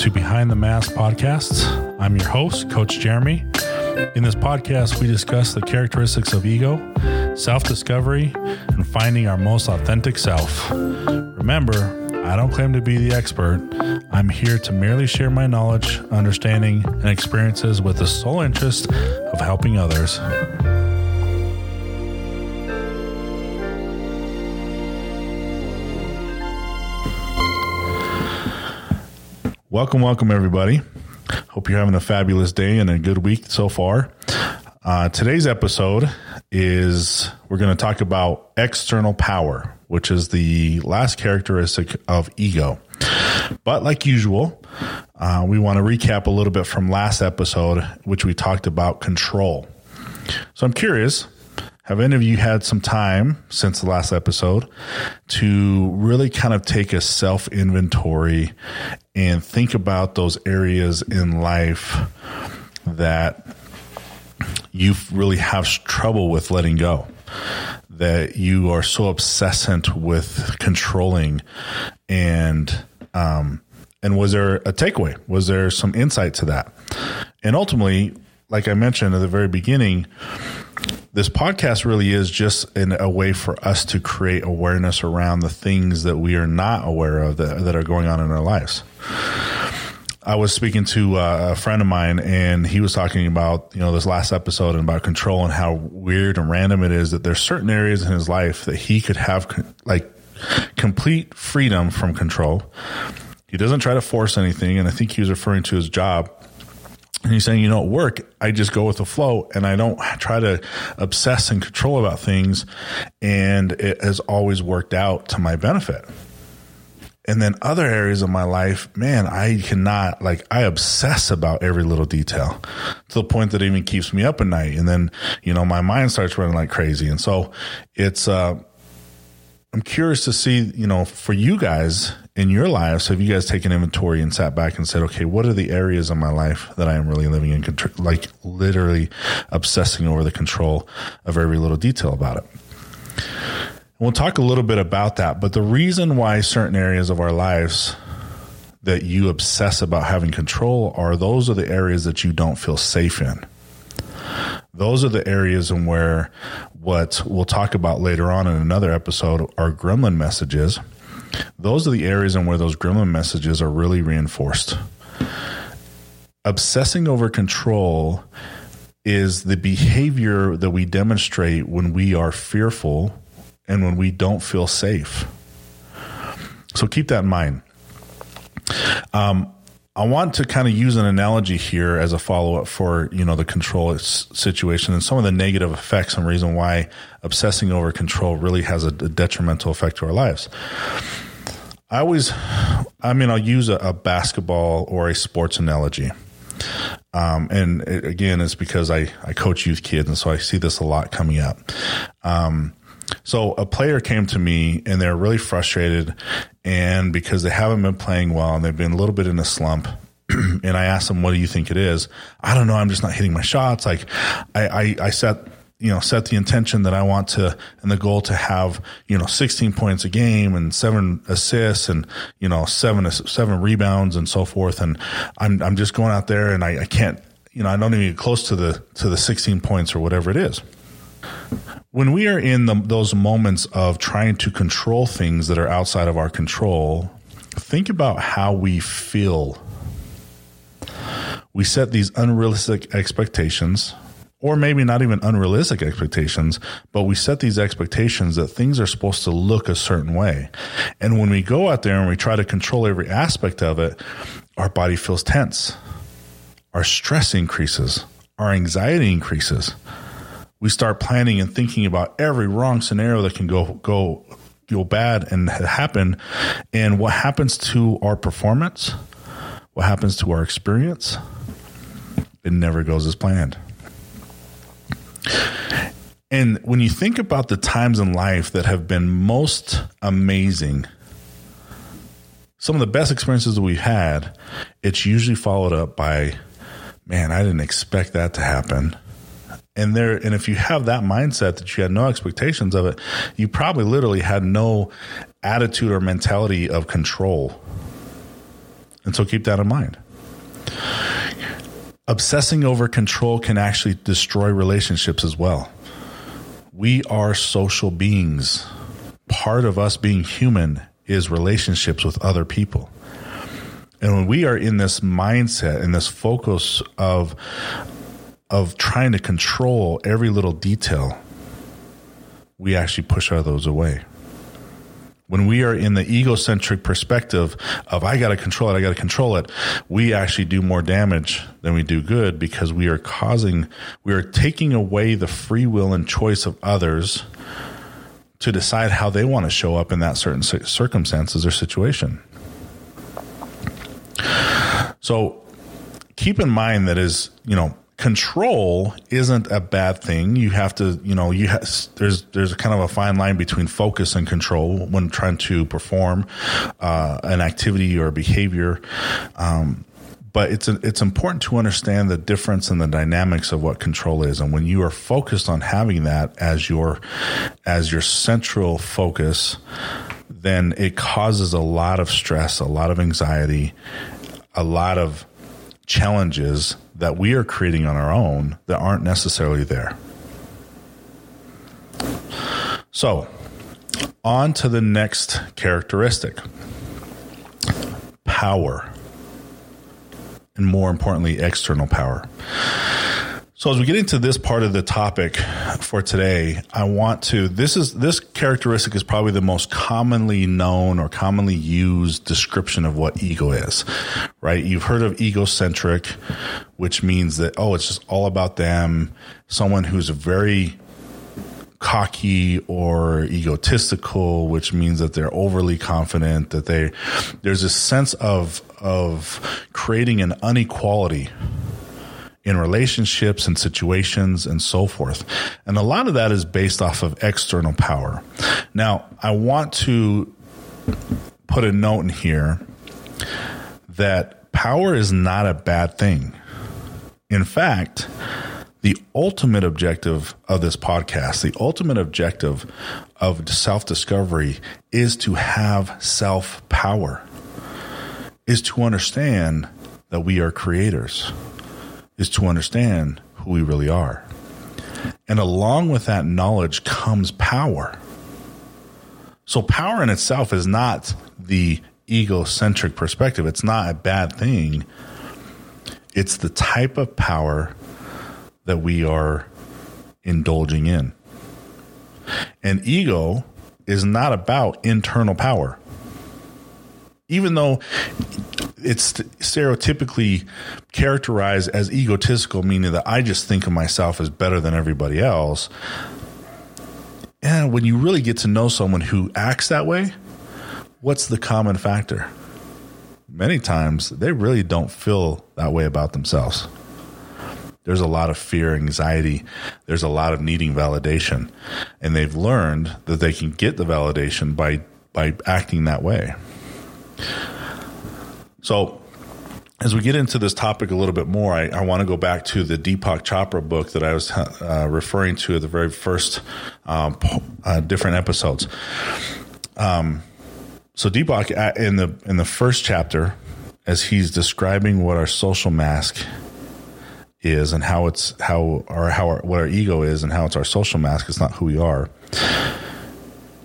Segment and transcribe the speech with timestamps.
[0.00, 1.66] to Behind the Mask podcasts.
[2.00, 3.44] I'm your host, Coach Jeremy.
[4.14, 9.68] In this podcast, we discuss the characteristics of ego, self discovery, and finding our most
[9.68, 10.70] authentic self.
[10.70, 11.74] Remember,
[12.24, 13.60] I don't claim to be the expert.
[14.10, 19.38] I'm here to merely share my knowledge, understanding, and experiences with the sole interest of
[19.38, 20.18] helping others.
[29.80, 30.82] Welcome, welcome, everybody.
[31.48, 34.12] Hope you're having a fabulous day and a good week so far.
[34.84, 36.06] Uh, today's episode
[36.52, 42.78] is we're going to talk about external power, which is the last characteristic of ego.
[43.64, 44.62] But like usual,
[45.14, 49.00] uh, we want to recap a little bit from last episode, which we talked about
[49.00, 49.66] control.
[50.52, 51.26] So I'm curious
[51.84, 54.68] have any of you had some time since the last episode
[55.28, 58.52] to really kind of take a self inventory
[59.14, 61.96] and think about those areas in life
[62.86, 63.46] that
[64.72, 67.06] you really have trouble with letting go?
[67.88, 71.42] That you are so obsessant with controlling
[72.08, 73.62] and, um,
[74.02, 75.16] and was there a takeaway?
[75.28, 76.72] Was there some insight to that?
[77.42, 78.14] And ultimately,
[78.50, 80.06] like I mentioned at the very beginning,
[81.12, 85.48] this podcast really is just in a way for us to create awareness around the
[85.48, 88.82] things that we are not aware of that, that are going on in our lives.
[90.22, 93.80] I was speaking to uh, a friend of mine, and he was talking about you
[93.80, 97.24] know this last episode and about control and how weird and random it is that
[97.24, 99.46] there's certain areas in his life that he could have
[99.86, 100.12] like
[100.76, 102.62] complete freedom from control.
[103.46, 106.30] He doesn't try to force anything, and I think he was referring to his job
[107.22, 109.76] and he's saying, you know, at work, I just go with the flow and I
[109.76, 110.60] don't try to
[110.96, 112.64] obsess and control about things.
[113.20, 116.06] And it has always worked out to my benefit.
[117.28, 121.84] And then other areas of my life, man, I cannot, like, I obsess about every
[121.84, 122.60] little detail
[123.10, 124.76] to the point that it even keeps me up at night.
[124.76, 125.10] And then,
[125.42, 127.06] you know, my mind starts running like crazy.
[127.06, 127.52] And so
[127.94, 128.58] it's, uh,
[129.72, 133.46] I'm curious to see, you know, for you guys in your lives, have you guys
[133.46, 136.74] taken inventory and sat back and said, okay, what are the areas of my life
[136.76, 137.92] that I am really living in, control?
[138.04, 139.10] like literally
[139.50, 140.88] obsessing over the control
[141.24, 142.44] of every little detail about it?
[144.00, 147.30] We'll talk a little bit about that, but the reason why certain areas of our
[147.30, 147.94] lives
[148.82, 152.76] that you obsess about having control are those are the areas that you don't feel
[152.76, 153.44] safe in.
[154.72, 156.30] Those are the areas in where
[156.80, 160.78] what we'll talk about later on in another episode are gremlin messages.
[161.58, 164.78] Those are the areas in where those gremlin messages are really reinforced.
[166.44, 168.24] Obsessing over control
[169.04, 173.14] is the behavior that we demonstrate when we are fearful
[173.66, 175.26] and when we don't feel safe.
[176.74, 177.62] So keep that in mind.
[179.12, 179.52] Um,
[179.96, 183.24] I want to kind of use an analogy here as a follow up for, you
[183.24, 186.88] know, the control situation and some of the negative effects and reason why
[187.24, 190.48] obsessing over control really has a, detrimental effect to our lives.
[191.90, 192.32] I always,
[193.00, 196.12] I mean, I'll use a, a basketball or a sports analogy.
[197.12, 200.08] Um, and it, again, it's because I, I coach youth kids.
[200.08, 201.58] And so I see this a lot coming up.
[202.22, 202.74] Um,
[203.22, 206.14] so a player came to me and they're really frustrated
[206.64, 209.44] and because they haven't been playing well and they've been a little bit in a
[209.44, 209.88] slump.
[210.28, 212.08] and I asked them, what do you think it is?
[212.40, 212.74] I don't know.
[212.74, 213.86] I'm just not hitting my shots.
[213.86, 214.06] Like
[214.54, 215.48] I, I, I set,
[215.78, 219.18] you know, set the intention that I want to and the goal to have, you
[219.18, 222.06] know, 16 points a game and seven assists and,
[222.38, 224.80] you know, seven, seven rebounds and so forth.
[224.80, 224.98] And
[225.38, 227.18] I'm, I'm just going out there and I, I can't,
[227.52, 230.30] you know, I don't even get close to the, to the 16 points or whatever
[230.30, 230.62] it is
[231.92, 236.06] when we are in the, those moments of trying to control things that are outside
[236.06, 237.10] of our control,
[237.50, 239.58] think about how we feel.
[241.52, 243.94] We set these unrealistic expectations,
[244.38, 246.60] or maybe not even unrealistic expectations,
[246.92, 250.48] but we set these expectations that things are supposed to look a certain way.
[251.00, 254.00] And when we go out there and we try to control every aspect of it,
[254.56, 255.76] our body feels tense,
[256.72, 258.04] our stress increases,
[258.38, 259.74] our anxiety increases
[260.60, 264.24] we start planning and thinking about every wrong scenario that can go go
[264.68, 266.16] go bad and happen.
[266.72, 268.94] And what happens to our performance?
[269.72, 271.16] What happens to our experience?
[272.44, 273.58] It never goes as planned.
[276.30, 280.86] And when you think about the times in life that have been most amazing
[282.58, 284.36] some of the best experiences that we've had
[284.82, 286.34] it's usually followed up by
[287.06, 288.94] man i didn't expect that to happen
[289.76, 293.00] and there and if you have that mindset that you had no expectations of it
[293.36, 294.90] you probably literally had no
[295.42, 297.60] attitude or mentality of control
[299.04, 299.98] And so keep that in mind.
[302.08, 305.70] Obsessing over control can actually destroy relationships as well.
[306.72, 308.66] We are social beings.
[309.28, 312.90] Part of us being human is relationships with other people.
[314.00, 317.34] And when we are in this mindset and this focus of
[318.50, 321.18] of trying to control every little detail,
[322.58, 324.02] we actually push all those away.
[325.28, 327.56] When we are in the egocentric perspective
[327.86, 329.50] of I got to control it, I got to control it,
[329.88, 333.68] we actually do more damage than we do good because we are causing,
[334.02, 337.22] we are taking away the free will and choice of others
[338.40, 342.20] to decide how they want to show up in that certain circumstances or situation.
[345.00, 345.42] So
[346.16, 350.34] keep in mind that is, you know, control isn't a bad thing.
[350.34, 351.48] You have to, you know, you
[351.96, 356.26] there's there's kind of a fine line between focus and control when trying to perform
[356.80, 358.80] uh, an activity or behavior.
[359.36, 359.84] Um,
[360.32, 364.40] but it's it's important to understand the difference in the dynamics of what control is,
[364.40, 367.00] and when you are focused on having that as your
[367.66, 369.58] as your central focus,
[370.30, 373.74] then it causes a lot of stress, a lot of anxiety,
[374.54, 375.26] a lot of
[375.84, 379.96] challenges that we are creating on our own that aren't necessarily there.
[382.92, 383.26] So,
[384.22, 386.38] on to the next characteristic
[388.24, 388.92] power.
[390.56, 392.28] And more importantly, external power.
[393.60, 395.36] So as we get into this part of the topic
[395.80, 400.98] for today, I want to this is this characteristic is probably the most commonly known
[400.98, 403.84] or commonly used description of what ego is.
[404.40, 404.64] Right?
[404.64, 406.06] You've heard of egocentric,
[406.78, 409.12] which means that oh, it's just all about them,
[409.48, 410.74] someone who's very
[411.80, 416.92] cocky or egotistical, which means that they're overly confident, that they
[417.42, 419.38] there's a sense of of
[419.74, 421.28] creating an inequality
[422.44, 425.24] in relationships and situations and so forth.
[425.66, 428.22] And a lot of that is based off of external power.
[428.72, 430.32] Now, I want to
[431.46, 432.60] put a note in here
[433.90, 436.32] that power is not a bad thing.
[437.28, 438.08] In fact,
[438.82, 442.70] the ultimate objective of this podcast, the ultimate objective
[443.16, 444.58] of self discovery
[444.90, 447.22] is to have self power,
[448.46, 449.68] is to understand
[450.08, 451.30] that we are creators
[452.20, 454.22] is to understand who we really are.
[455.26, 457.98] And along with that knowledge comes power.
[459.46, 464.84] So, power in itself is not the egocentric perspective, it's not a bad thing.
[466.14, 467.74] It's the type of power
[468.66, 469.46] that we are
[470.22, 471.14] indulging in.
[472.62, 473.44] And ego
[473.86, 475.78] is not about internal power.
[477.28, 477.80] Even though
[478.82, 480.46] it's stereotypically
[480.92, 485.68] characterized as egotistical, meaning that I just think of myself as better than everybody else.
[487.42, 490.12] And when you really get to know someone who acts that way,
[491.00, 492.28] what's the common factor?
[493.28, 496.66] Many times they really don't feel that way about themselves.
[497.84, 499.44] There's a lot of fear, anxiety.
[499.86, 501.50] There's a lot of needing validation.
[502.00, 504.82] And they've learned that they can get the validation by,
[505.12, 506.34] by acting that way.
[508.62, 509.00] So,
[509.80, 512.18] as we get into this topic a little bit more, I, I want to go
[512.18, 515.88] back to the Deepak Chopra book that I was uh, referring to at the very
[515.88, 516.42] first
[516.84, 517.18] um,
[517.64, 518.68] uh, different episodes.
[519.78, 520.22] Um,
[520.94, 523.34] so Deepak uh, in the in the first chapter,
[523.86, 526.26] as he's describing what our social mask
[527.40, 530.56] is and how it's how or how our, what our ego is and how it's
[530.56, 532.10] our social mask, it's not who we are.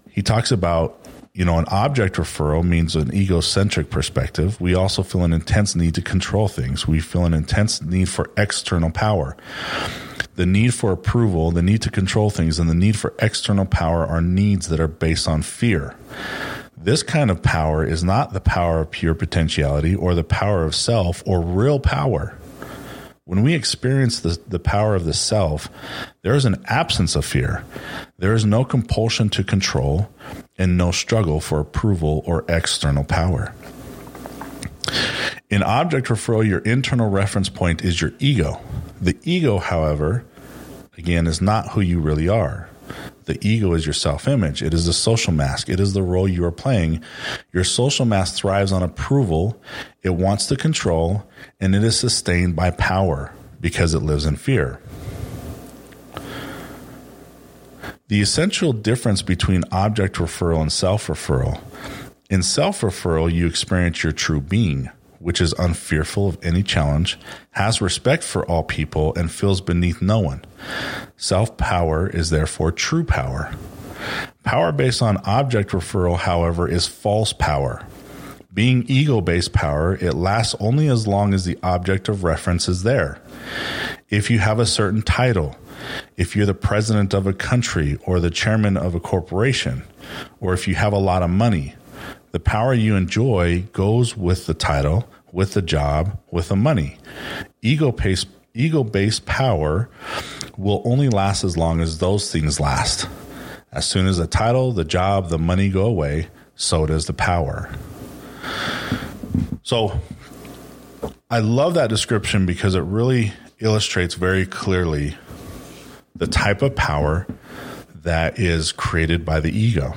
[0.10, 1.05] He talks about
[1.36, 4.60] you know, an object referral means an egocentric perspective.
[4.62, 6.88] We also feel an intense need to control things.
[6.88, 9.36] We feel an intense need for external power.
[10.36, 14.06] The need for approval, the need to control things, and the need for external power
[14.06, 15.94] are needs that are based on fear.
[16.78, 20.74] This kind of power is not the power of pure potentiality or the power of
[20.74, 22.38] self or real power.
[23.26, 25.68] When we experience the, the power of the self,
[26.22, 27.66] there is an absence of fear.
[28.20, 30.10] There is no compulsion to control
[30.58, 33.54] and no struggle for approval or external power.
[35.50, 38.60] In object referral, your internal reference point is your ego.
[39.00, 40.26] The ego, however,
[40.98, 42.70] again, is not who you really are.
[43.26, 44.62] The ego is your self image.
[44.62, 45.70] It is the social mask.
[45.70, 47.02] It is the role you are playing.
[47.52, 49.60] Your social mask thrives on approval.
[50.04, 51.28] It wants to control
[51.60, 54.80] and it is sustained by power because it lives in fear.
[58.08, 61.60] The essential difference between object referral and self referral
[62.30, 67.20] in self referral, you experience your true being, which is unfearful of any challenge,
[67.52, 70.44] has respect for all people, and feels beneath no one.
[71.18, 73.54] Self power is therefore true power.
[74.44, 77.86] Power based on object referral, however, is false power.
[78.54, 82.84] Being ego based power, it lasts only as long as the object of reference is
[82.84, 83.20] there.
[84.10, 85.56] If you have a certain title,
[86.18, 89.84] if you're the president of a country or the chairman of a corporation,
[90.40, 91.76] or if you have a lot of money,
[92.32, 96.98] the power you enjoy goes with the title, with the job, with the money.
[97.62, 99.90] Ego based ego based power
[100.58, 103.08] will only last as long as those things last.
[103.72, 107.70] As soon as the title, the job, the money go away, so does the power.
[109.64, 110.00] So
[111.30, 115.18] I love that description because it really illustrates very clearly
[116.16, 117.28] the type of power
[118.04, 119.94] that is created by the ego.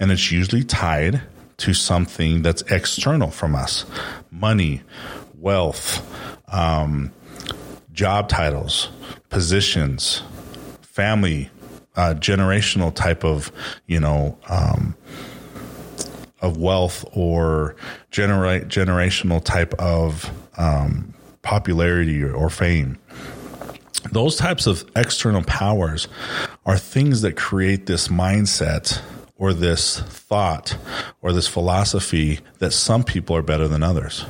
[0.00, 1.22] And it's usually tied
[1.58, 3.84] to something that's external from us
[4.30, 4.82] money,
[5.38, 6.02] wealth,
[6.52, 7.12] um,
[7.92, 8.90] job titles,
[9.28, 10.22] positions,
[10.80, 11.50] family,
[11.96, 13.52] uh, generational type of,
[13.86, 14.96] you know, um,
[16.40, 17.76] of wealth or
[18.10, 22.98] generate generational type of um, popularity or fame.
[24.12, 26.08] Those types of external powers
[26.66, 29.00] are things that create this mindset
[29.36, 30.76] or this thought
[31.20, 34.24] or this philosophy that some people are better than others.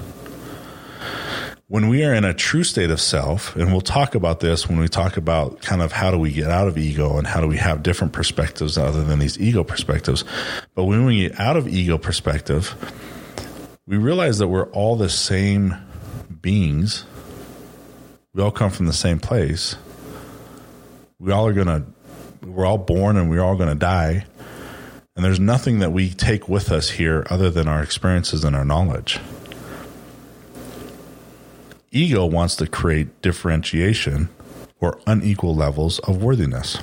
[1.67, 4.79] When we are in a true state of self, and we'll talk about this when
[4.79, 7.49] we talk about kind of how do we get out of ego and how do
[7.49, 10.25] we have different perspectives other than these ego perspectives.
[10.75, 12.75] But when we get out of ego perspective,
[13.87, 15.75] we realize that we're all the same
[16.41, 17.07] beings.
[18.35, 19.77] We all come from the same place.
[21.21, 21.85] We all are going to,
[22.45, 24.27] we're all born and we're all going to die.
[25.15, 28.65] And there's nothing that we take with us here other than our experiences and our
[28.65, 29.21] knowledge.
[31.93, 34.29] Ego wants to create differentiation
[34.81, 36.79] or unequal levels of worthiness.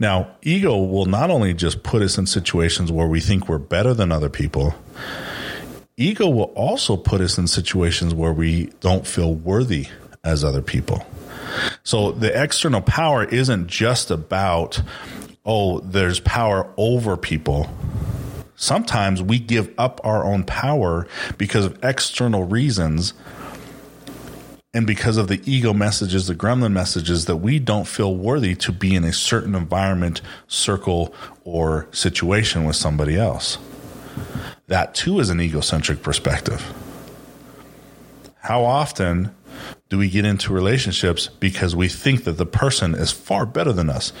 [0.00, 3.94] Now, ego will not only just put us in situations where we think we're better
[3.94, 4.74] than other people,
[5.96, 9.86] ego will also put us in situations where we don't feel worthy
[10.22, 11.06] as other people.
[11.82, 14.82] So the external power isn't just about
[15.46, 17.68] oh, there's power over people.
[18.56, 23.12] Sometimes we give up our own power because of external reasons
[24.72, 28.72] and because of the ego messages, the gremlin messages that we don't feel worthy to
[28.72, 33.58] be in a certain environment, circle, or situation with somebody else.
[34.66, 36.72] That too is an egocentric perspective.
[38.38, 39.34] How often
[39.88, 43.88] do we get into relationships because we think that the person is far better than
[43.88, 44.12] us?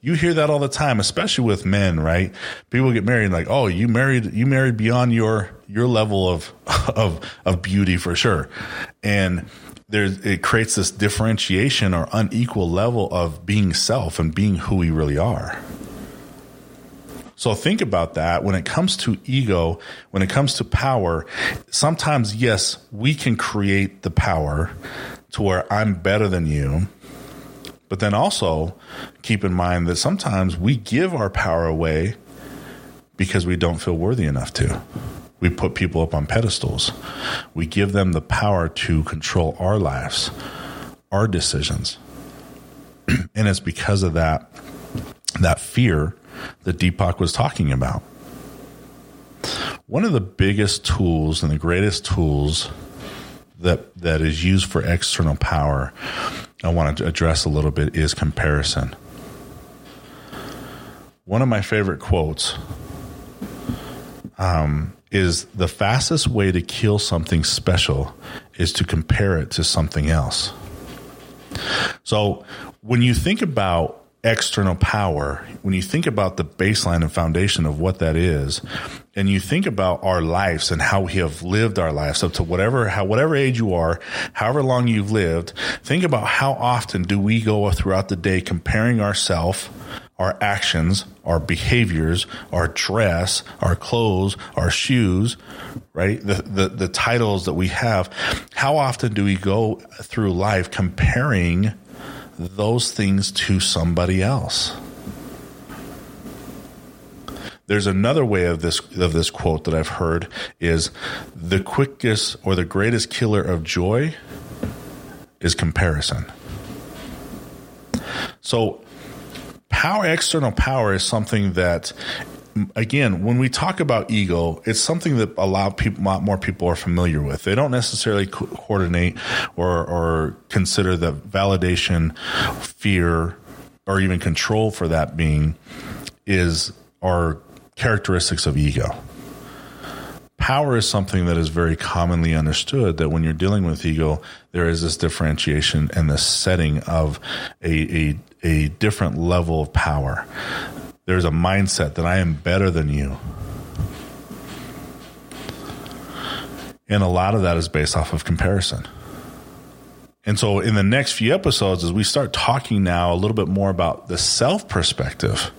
[0.00, 2.32] You hear that all the time, especially with men, right?
[2.70, 6.52] People get married like, "Oh, you married you married beyond your your level of
[6.96, 8.48] of of beauty for sure."
[9.02, 9.46] And
[9.88, 14.90] there's it creates this differentiation or unequal level of being self and being who we
[14.90, 15.58] really are.
[17.36, 19.78] So think about that when it comes to ego,
[20.10, 21.26] when it comes to power,
[21.70, 24.70] sometimes, yes, we can create the power
[25.32, 26.88] to where I'm better than you.
[27.90, 28.74] But then also
[29.20, 32.14] keep in mind that sometimes we give our power away
[33.18, 34.82] because we don't feel worthy enough to.
[35.38, 36.90] We put people up on pedestals.
[37.54, 40.30] We give them the power to control our lives,
[41.12, 41.98] our decisions.
[43.34, 44.50] and it's because of that
[45.40, 46.16] that fear
[46.64, 48.02] that Deepak was talking about.
[49.86, 52.70] One of the biggest tools and the greatest tools
[53.60, 55.92] that that is used for external power
[56.62, 58.96] I want to address a little bit is comparison.
[61.24, 62.56] One of my favorite quotes
[64.38, 68.14] um, is the fastest way to kill something special
[68.56, 70.52] is to compare it to something else.
[72.04, 72.44] So
[72.80, 77.78] when you think about external power, when you think about the baseline and foundation of
[77.78, 78.60] what that is,
[79.14, 82.42] and you think about our lives and how we have lived our lives up to
[82.42, 84.00] whatever, how, whatever age you are,
[84.32, 85.52] however long you've lived,
[85.82, 89.70] think about how often do we go throughout the day comparing ourselves,
[90.18, 95.36] our actions, our behaviors, our dress, our clothes, our shoes,
[95.92, 96.20] right?
[96.20, 98.10] The, the, the titles that we have.
[98.54, 101.72] How often do we go through life comparing
[102.38, 104.76] those things to somebody else.
[107.66, 110.28] There's another way of this of this quote that I've heard
[110.60, 110.90] is
[111.34, 114.14] the quickest or the greatest killer of joy
[115.40, 116.26] is comparison.
[118.40, 118.84] So
[119.68, 121.92] power external power is something that
[122.74, 126.38] again, when we talk about ego, it's something that a lot people, a lot more
[126.38, 127.44] people are familiar with.
[127.44, 129.16] They don't necessarily co- coordinate
[129.56, 132.16] or, or consider the validation,
[132.58, 133.36] fear,
[133.86, 135.54] or even control for that being
[136.26, 136.72] is
[137.02, 137.38] are
[137.76, 138.88] characteristics of ego.
[140.38, 144.20] Power is something that is very commonly understood that when you're dealing with ego,
[144.52, 147.18] there is this differentiation and the setting of
[147.62, 150.26] a, a, a different level of power.
[151.06, 153.16] There's a mindset that I am better than you.
[156.88, 158.86] And a lot of that is based off of comparison.
[160.24, 163.46] And so, in the next few episodes, as we start talking now a little bit
[163.46, 165.52] more about the self perspective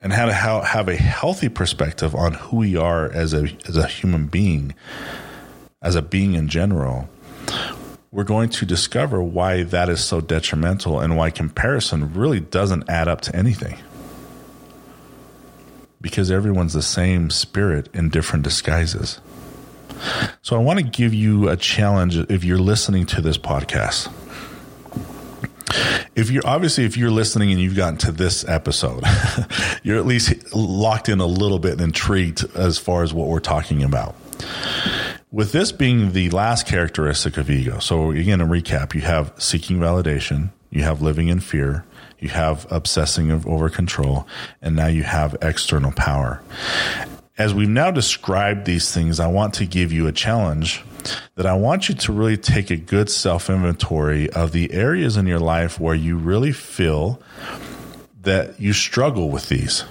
[0.00, 3.86] and how to have a healthy perspective on who we are as a as a
[3.86, 4.74] human being,
[5.80, 7.08] as a being in general,
[8.10, 13.06] we're going to discover why that is so detrimental and why comparison really doesn't add
[13.06, 13.78] up to anything.
[16.02, 19.20] Because everyone's the same spirit in different disguises.
[20.42, 24.12] So I want to give you a challenge if you're listening to this podcast.
[26.14, 29.02] If you're obviously if you're listening and you've gotten to this episode,
[29.82, 33.40] you're at least locked in a little bit and intrigued as far as what we're
[33.40, 34.14] talking about.
[35.30, 39.78] With this being the last characteristic of ego, so again, a recap, you have seeking
[39.78, 41.86] validation, you have living in fear,
[42.22, 44.26] you have obsessing over control,
[44.60, 46.42] and now you have external power
[47.38, 50.84] as we've now described these things, I want to give you a challenge
[51.34, 55.26] that I want you to really take a good self inventory of the areas in
[55.26, 57.20] your life where you really feel
[58.20, 59.84] that you struggle with these.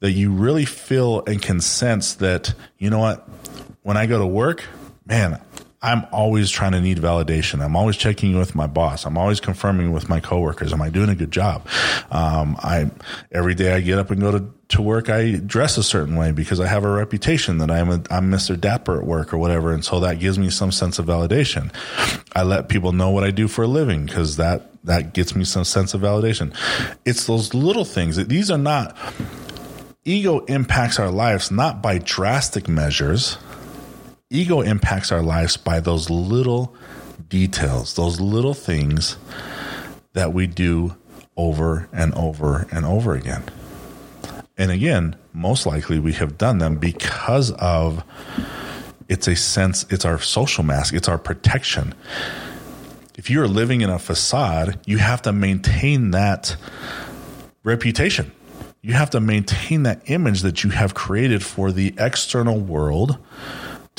[0.00, 3.28] That you really feel and can sense that, you know what,
[3.82, 4.64] when I go to work,
[5.04, 5.40] man,
[5.82, 7.64] I'm always trying to need validation.
[7.64, 9.06] I'm always checking with my boss.
[9.06, 10.74] I'm always confirming with my coworkers.
[10.74, 11.66] Am I doing a good job?
[12.10, 12.90] Um, I
[13.32, 15.08] every day I get up and go to, to work.
[15.08, 18.60] I dress a certain way because I have a reputation that I'm a, I'm Mr.
[18.60, 21.72] Dapper at work or whatever, and so that gives me some sense of validation.
[22.34, 25.44] I let people know what I do for a living because that that gets me
[25.44, 26.54] some sense of validation.
[27.06, 28.16] It's those little things.
[28.16, 28.96] These are not
[30.04, 33.36] ego impacts our lives not by drastic measures
[34.30, 36.74] ego impacts our lives by those little
[37.28, 39.16] details, those little things
[40.12, 40.96] that we do
[41.36, 43.42] over and over and over again.
[44.56, 48.04] And again, most likely we have done them because of
[49.08, 51.94] it's a sense, it's our social mask, it's our protection.
[53.16, 56.56] If you're living in a facade, you have to maintain that
[57.64, 58.30] reputation.
[58.82, 63.18] You have to maintain that image that you have created for the external world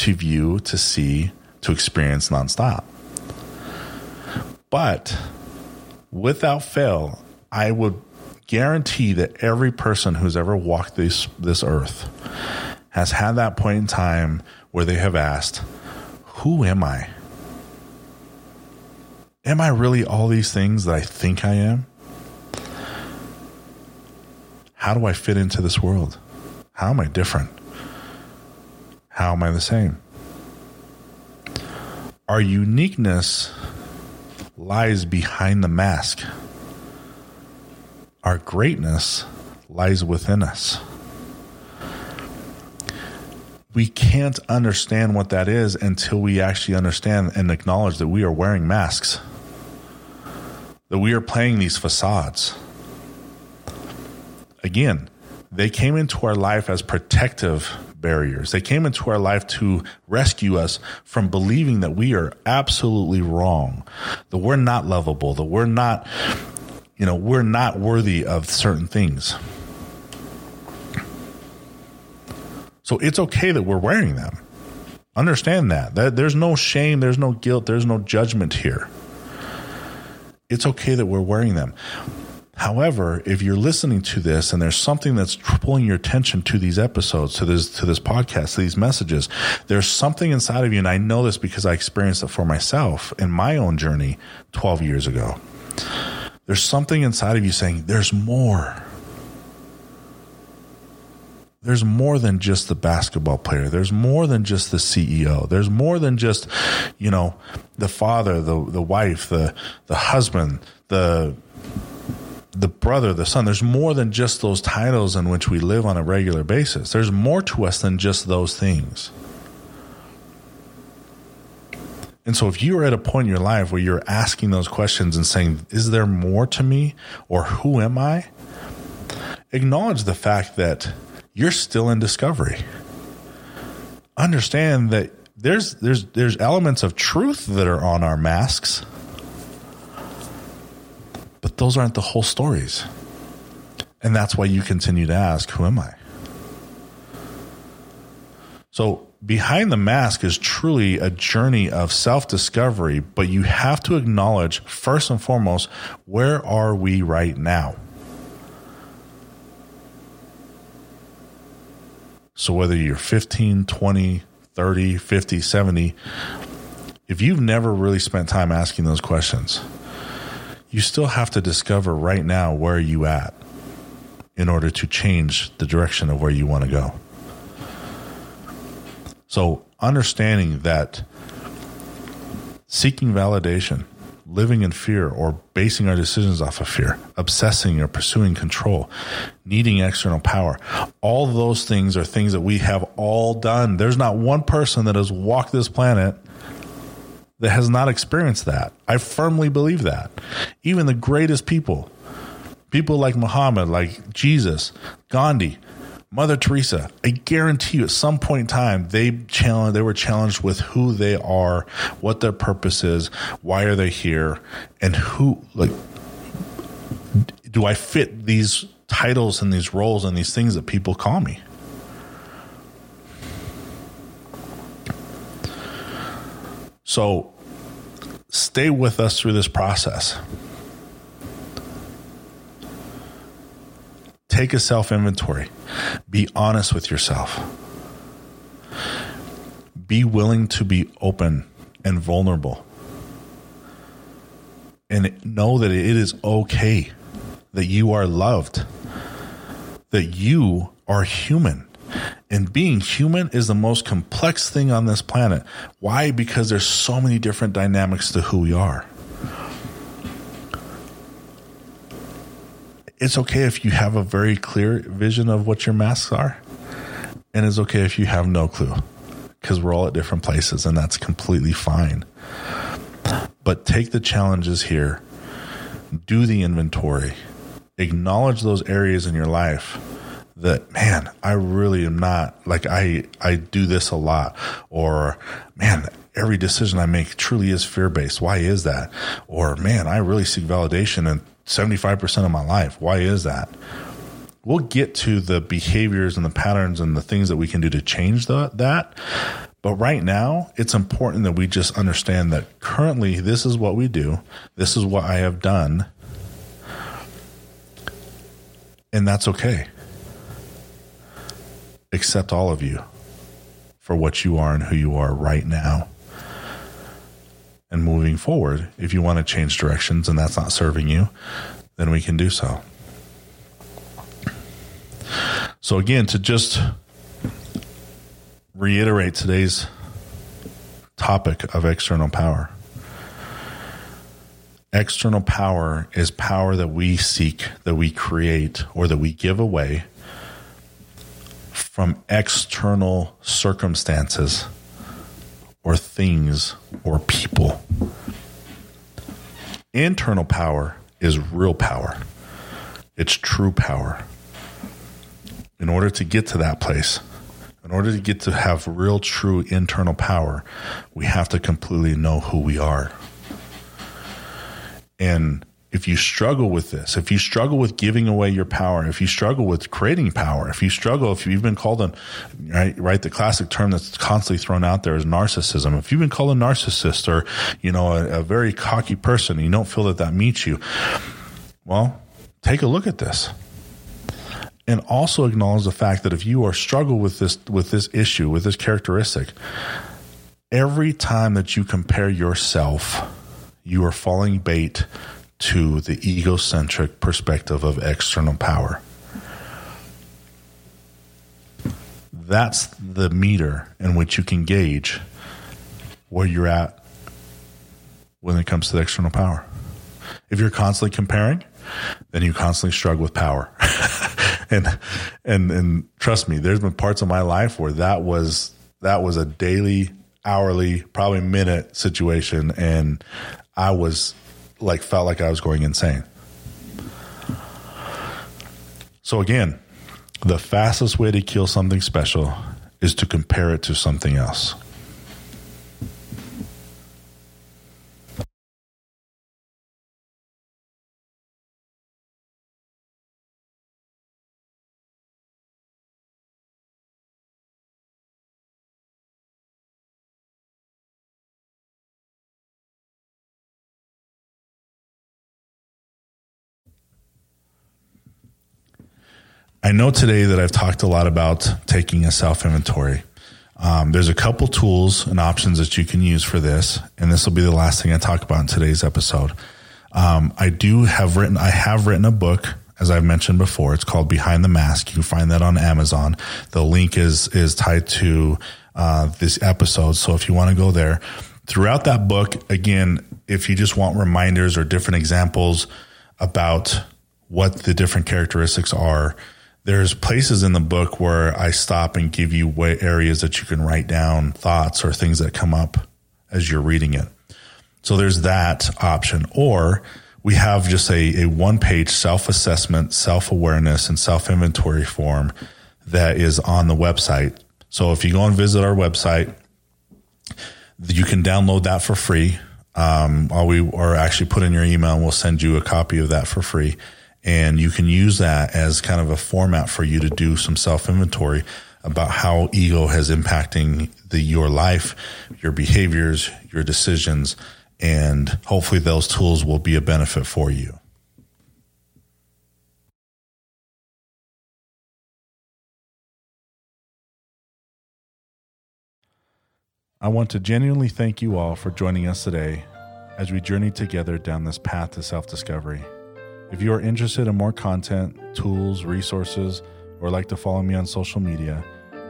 [0.01, 2.83] to view, to see, to experience nonstop.
[4.71, 5.15] But
[6.11, 8.01] without fail, I would
[8.47, 12.09] guarantee that every person who's ever walked this this earth
[12.89, 15.61] has had that point in time where they have asked,
[16.41, 17.07] "Who am I?
[19.45, 21.85] Am I really all these things that I think I am?
[24.73, 26.17] How do I fit into this world?
[26.73, 27.51] How am I different?"
[29.11, 29.97] How am I the same?
[32.29, 33.53] Our uniqueness
[34.57, 36.23] lies behind the mask.
[38.23, 39.25] Our greatness
[39.67, 40.79] lies within us.
[43.73, 48.31] We can't understand what that is until we actually understand and acknowledge that we are
[48.31, 49.19] wearing masks,
[50.87, 52.55] that we are playing these facades.
[54.63, 55.09] Again,
[55.51, 58.51] they came into our life as protective barriers.
[58.51, 63.83] They came into our life to rescue us from believing that we are absolutely wrong,
[64.29, 66.07] that we're not lovable, that we're not,
[66.97, 69.35] you know, we're not worthy of certain things.
[72.83, 74.37] So it's okay that we're wearing them.
[75.15, 75.95] Understand that.
[75.95, 76.15] that.
[76.15, 78.89] There's no shame, there's no guilt, there's no judgment here.
[80.49, 81.73] It's okay that we're wearing them.
[82.55, 86.77] However, if you're listening to this and there's something that's pulling your attention to these
[86.77, 89.29] episodes, to this, to this podcast, to these messages,
[89.67, 90.79] there's something inside of you.
[90.79, 94.17] And I know this because I experienced it for myself in my own journey
[94.51, 95.39] 12 years ago.
[96.45, 98.83] There's something inside of you saying, there's more.
[101.63, 103.69] There's more than just the basketball player.
[103.69, 105.47] There's more than just the CEO.
[105.47, 106.47] There's more than just,
[106.97, 107.35] you know,
[107.77, 109.53] the father, the, the wife, the,
[109.85, 111.35] the husband, the,
[112.51, 113.45] the brother, the son.
[113.45, 116.91] There's more than just those titles in which we live on a regular basis.
[116.91, 119.11] There's more to us than just those things.
[122.25, 124.67] And so, if you are at a point in your life where you're asking those
[124.67, 126.95] questions and saying, Is there more to me?
[127.29, 128.25] Or who am I?
[129.51, 130.91] acknowledge the fact that
[131.33, 132.59] you're still in discovery.
[134.17, 138.85] Understand that there's there's there's elements of truth that are on our masks.
[141.61, 142.85] Those aren't the whole stories.
[144.01, 145.93] And that's why you continue to ask, who am I?
[148.71, 153.95] So behind the mask is truly a journey of self discovery, but you have to
[153.95, 155.69] acknowledge first and foremost,
[156.05, 157.75] where are we right now?
[162.33, 164.23] So whether you're 15, 20,
[164.55, 165.95] 30, 50, 70,
[167.07, 169.61] if you've never really spent time asking those questions,
[170.71, 173.33] you still have to discover right now where you at
[174.35, 176.93] in order to change the direction of where you want to go.
[179.27, 181.03] So understanding that
[182.67, 183.83] seeking validation,
[184.25, 188.89] living in fear or basing our decisions off of fear, obsessing or pursuing control,
[189.43, 190.57] needing external power.
[191.01, 193.75] All those things are things that we have all done.
[193.75, 196.15] There's not one person that has walked this planet
[197.41, 198.71] that has not experienced that.
[198.87, 200.11] I firmly believe that.
[200.63, 201.91] Even the greatest people,
[202.69, 204.71] people like Muhammad, like Jesus,
[205.09, 205.57] Gandhi,
[206.11, 210.43] Mother Teresa, I guarantee you at some point in time they challenge they were challenged
[210.43, 211.65] with who they are,
[211.99, 213.07] what their purpose is,
[213.41, 214.39] why are they here,
[214.79, 215.71] and who like
[217.49, 221.39] do I fit these titles and these roles and these things that people call me?
[226.83, 227.30] So
[228.31, 230.17] stay with us through this process.
[234.27, 235.49] Take a self inventory.
[236.09, 237.39] Be honest with yourself.
[239.87, 241.45] Be willing to be open
[241.83, 242.65] and vulnerable.
[244.89, 246.91] And know that it is okay,
[247.53, 248.65] that you are loved,
[249.91, 251.67] that you are human.
[252.29, 255.43] And being human is the most complex thing on this planet.
[255.79, 256.11] Why?
[256.11, 258.85] Because there's so many different dynamics to who we are.
[263.01, 266.37] it's okay if you have a very clear vision of what your masks are.
[267.33, 268.75] And it's okay if you have no clue
[269.41, 272.05] because we're all at different places and that's completely fine.
[273.43, 275.01] But take the challenges here,
[276.05, 277.13] do the inventory,
[277.79, 279.79] acknowledge those areas in your life
[280.41, 284.35] that man i really am not like i i do this a lot
[284.69, 285.17] or
[285.55, 288.91] man every decision i make truly is fear based why is that
[289.27, 292.79] or man i really seek validation in 75% of my life.
[292.79, 293.49] Why is that?
[294.43, 297.69] We'll get to the behaviors and the patterns and the things that we can do
[297.69, 298.97] to change the, that.
[299.61, 303.87] But right now, it's important that we just understand that currently this is what we
[303.87, 304.21] do.
[304.55, 305.85] This is what I have done.
[308.91, 309.67] And that's okay.
[311.91, 312.83] Accept all of you
[313.79, 315.89] for what you are and who you are right now
[317.69, 321.09] and moving forward, if you want to change directions and that's not serving you,
[321.77, 322.61] then we can do so.
[325.61, 326.59] So, again, to just
[328.55, 329.67] reiterate today's
[330.97, 332.49] topic of external power
[334.73, 339.83] external power is power that we seek, that we create, or that we give away
[341.71, 344.45] from external circumstances
[345.63, 346.53] or things
[346.83, 347.63] or people.
[349.71, 351.97] Internal power is real power,
[352.97, 354.03] it's true power.
[355.61, 356.99] In order to get to that place,
[357.63, 360.43] in order to get to have real, true internal power,
[360.93, 362.91] we have to completely know who we are.
[364.99, 368.99] And if you struggle with this, if you struggle with giving away your power, if
[368.99, 371.95] you struggle with creating power, if you struggle, if you've been called on,
[372.47, 375.77] right, right, the classic term that's constantly thrown out there is narcissism.
[375.79, 377.25] If you've been called a narcissist or,
[377.61, 380.59] you know, a, a very cocky person, you don't feel that that meets you,
[381.63, 382.01] well,
[382.41, 383.29] take a look at this.
[384.67, 388.29] And also acknowledge the fact that if you are struggle with this, with this issue,
[388.29, 389.29] with this characteristic,
[390.51, 393.01] every time that you compare yourself,
[393.63, 394.85] you are falling bait
[395.41, 398.79] to the egocentric perspective of external power.
[402.13, 405.01] That's the meter in which you can gauge
[406.09, 406.83] where you're at
[408.19, 409.43] when it comes to the external power.
[410.29, 411.43] If you're constantly comparing,
[412.11, 413.49] then you constantly struggle with power.
[414.51, 414.79] and
[415.25, 419.17] and and trust me, there's been parts of my life where that was that was
[419.17, 419.89] a daily,
[420.23, 423.03] hourly, probably minute situation and
[423.55, 424.13] I was
[424.61, 426.03] like felt like I was going insane.
[429.03, 429.59] So, again,
[430.25, 432.33] the fastest way to kill something special
[432.79, 434.55] is to compare it to something else.
[459.63, 463.03] I know today that I've talked a lot about taking a self inventory.
[463.57, 467.27] Um, there's a couple tools and options that you can use for this, and this
[467.27, 469.33] will be the last thing I talk about in today's episode.
[469.91, 472.47] Um, I do have written, I have written a book,
[472.79, 473.75] as I've mentioned before.
[473.75, 474.89] It's called Behind the Mask.
[474.89, 476.17] You can find that on Amazon.
[476.51, 478.39] The link is is tied to
[478.73, 481.01] uh, this episode, so if you want to go there,
[481.45, 485.67] throughout that book, again, if you just want reminders or different examples
[486.19, 486.81] about
[487.27, 489.15] what the different characteristics are
[489.63, 493.61] there's places in the book where I stop and give you areas that you can
[493.61, 495.77] write down thoughts or things that come up
[496.31, 497.07] as you're reading it.
[497.83, 499.25] So there's that option.
[499.35, 499.83] Or
[500.23, 505.31] we have just a, a one page self assessment, self awareness, and self inventory form
[505.87, 507.37] that is on the website.
[507.69, 509.33] So if you go and visit our website,
[510.87, 512.37] you can download that for free.
[512.73, 515.97] Um, or we or actually put in your email and we'll send you a copy
[515.97, 516.77] of that for free.
[517.23, 520.55] And you can use that as kind of a format for you to do some
[520.55, 521.43] self inventory
[521.83, 524.95] about how ego has impacting the, your life,
[525.41, 527.35] your behaviors, your decisions,
[527.79, 530.77] and hopefully those tools will be a benefit for you.
[540.03, 542.63] I want to genuinely thank you all for joining us today
[543.19, 545.83] as we journey together down this path to self discovery.
[546.51, 549.61] If you are interested in more content, tools, resources,
[550.01, 551.63] or like to follow me on social media,